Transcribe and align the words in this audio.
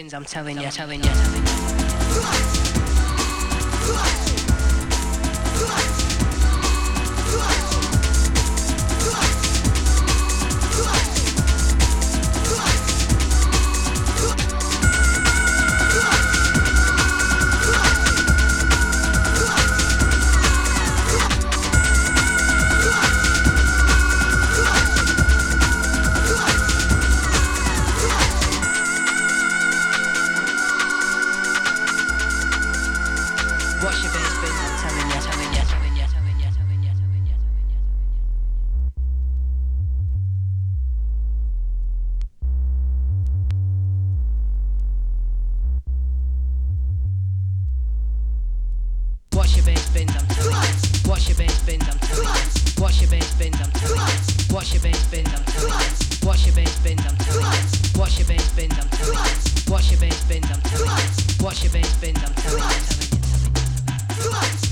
Bins, 0.00 0.14
I'm 0.14 0.24
telling 0.24 0.58
you, 0.58 0.70
telling 0.70 1.04
you, 1.04 1.10
telling 1.10 2.74
you. 2.74 2.79
bins, 49.92 50.12
Watch 51.06 51.28
your 51.28 51.36
bins, 51.36 51.58
bins, 51.62 51.88
I'm 51.88 51.98
telling. 51.98 52.28
Watch 52.78 53.00
your 53.00 53.10
bins, 53.10 53.34
bins, 53.34 53.60
I'm 53.60 53.70
telling. 53.72 53.98
Watch 54.50 54.72
your 54.72 54.82
bins, 54.82 55.06
bins, 55.06 55.28
I'm 55.34 55.44
telling. 55.44 55.72
Watch 56.24 56.46
your 56.46 56.54
bins, 56.54 56.78
bins, 56.78 57.00
I'm 57.06 57.16
telling. 57.16 57.46
Watch 57.96 58.18
your 58.18 58.26
bins, 58.26 58.48
bins, 58.54 58.78
I'm 58.78 58.88
telling. 58.88 59.16
Watch 59.68 59.90
your 59.90 60.00
bins, 60.00 60.24
bins, 60.24 60.50
I'm 60.50 60.60
telling. 60.62 60.90
Watch 61.40 61.62
your 61.64 61.72
bins, 61.72 61.96
bins, 61.96 62.22
I'm 62.22 62.34
telling 62.34 62.62
you. 62.62 62.80
Telling 64.08 64.32
you, 64.32 64.32
telling 64.32 64.64
you. 64.64 64.69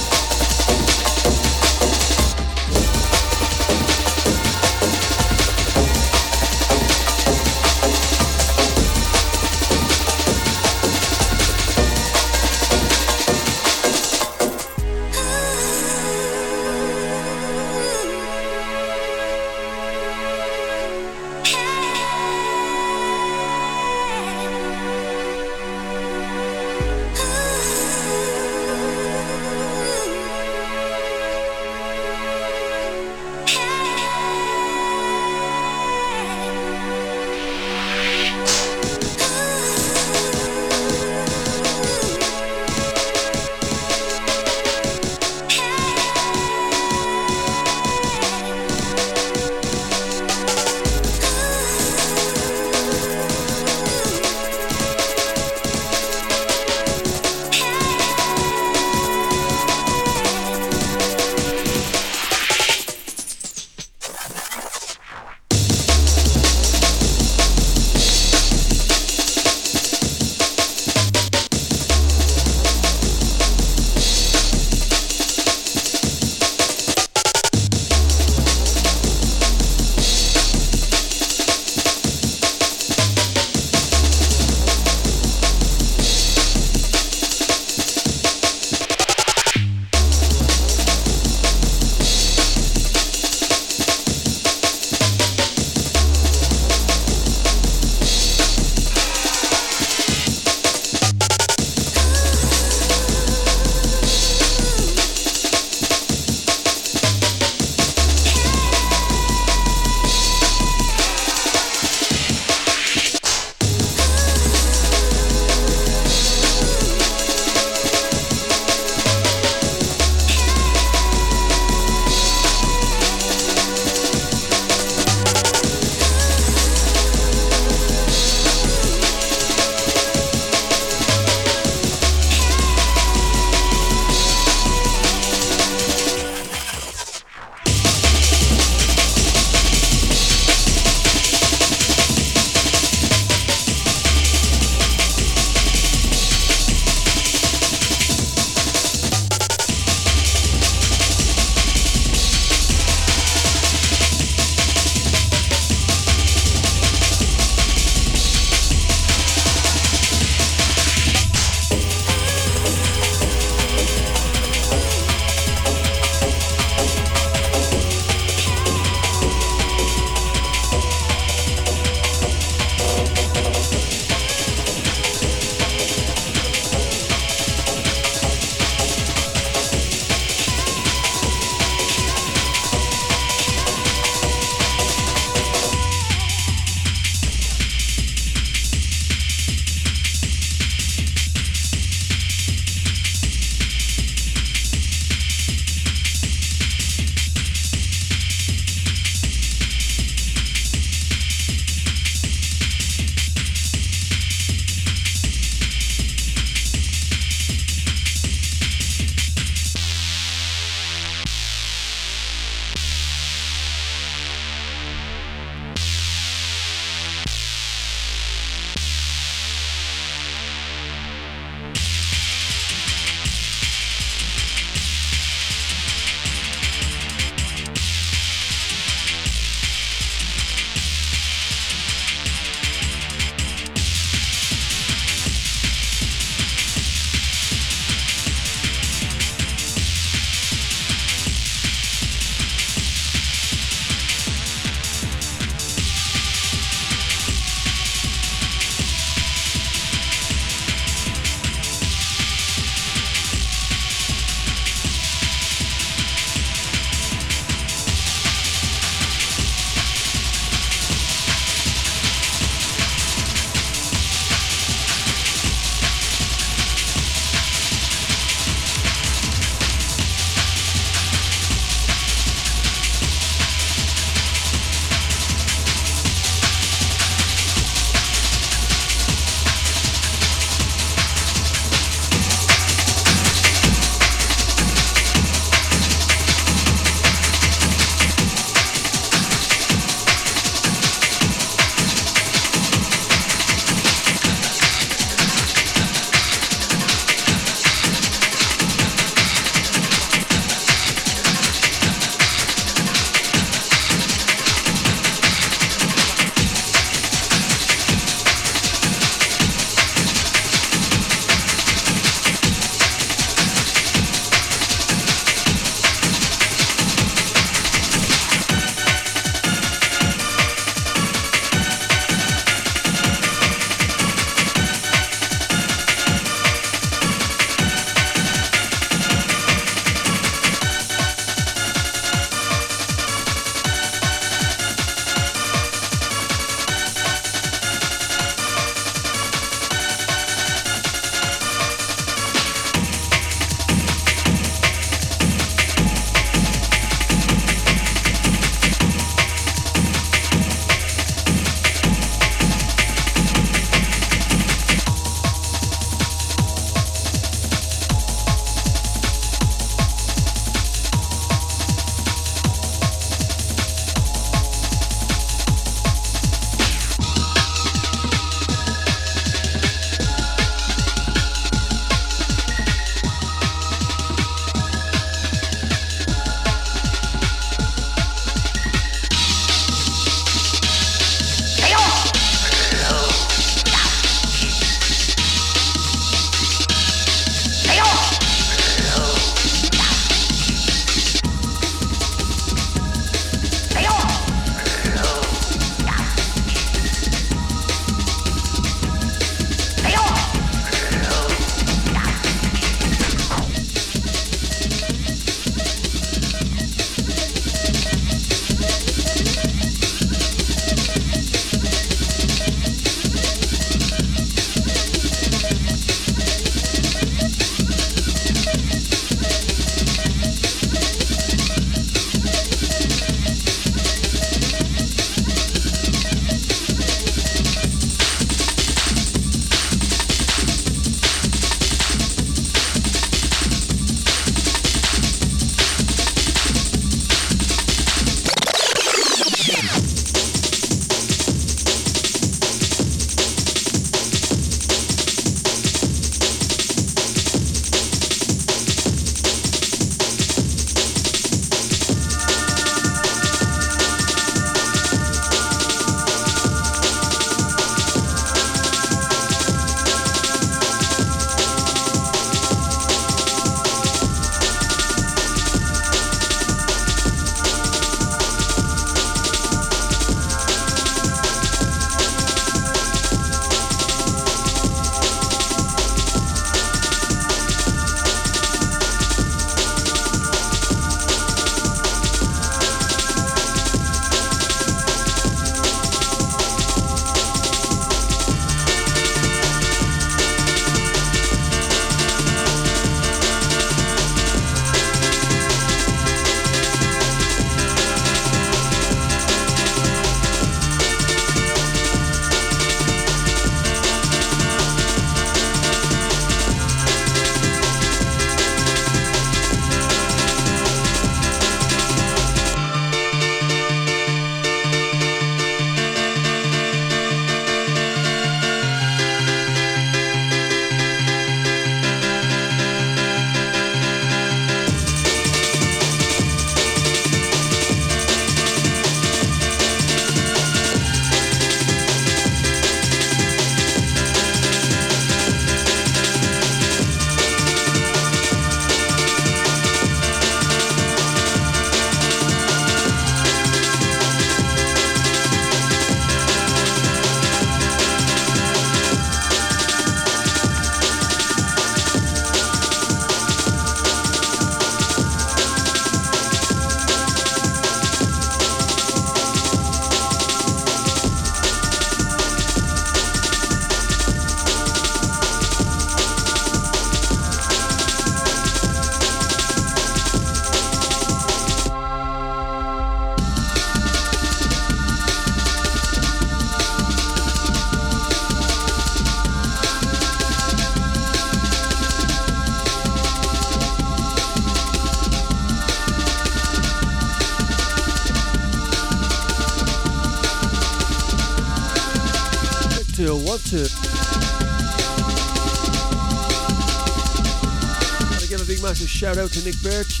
Shout 599.14 599.24
out 599.24 599.30
to 599.30 599.44
Nick 599.44 599.60
Birch. 599.62 600.00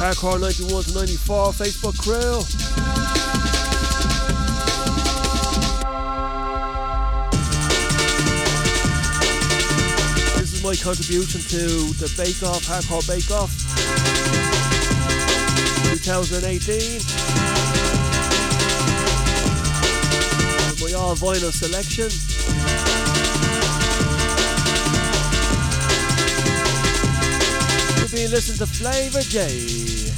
Hardcore 0.00 0.40
91 0.40 0.84
to 0.84 0.94
94 0.94 1.52
Facebook 1.52 1.96
crew. 1.98 2.42
This 10.38 10.52
is 10.52 10.62
my 10.64 10.74
contribution 10.74 11.40
to 11.42 11.92
the 11.94 12.12
Bake 12.16 12.42
Off, 12.42 12.64
Hardcore 12.64 13.06
Bake 13.06 13.30
Off 13.30 13.54
2018. 15.92 17.02
My 20.82 20.92
all 20.98 21.14
vinyl 21.14 21.52
selection. 21.52 22.29
You've 28.20 28.32
to 28.58 28.66
Flavor 28.66 29.22
J. 29.22 30.09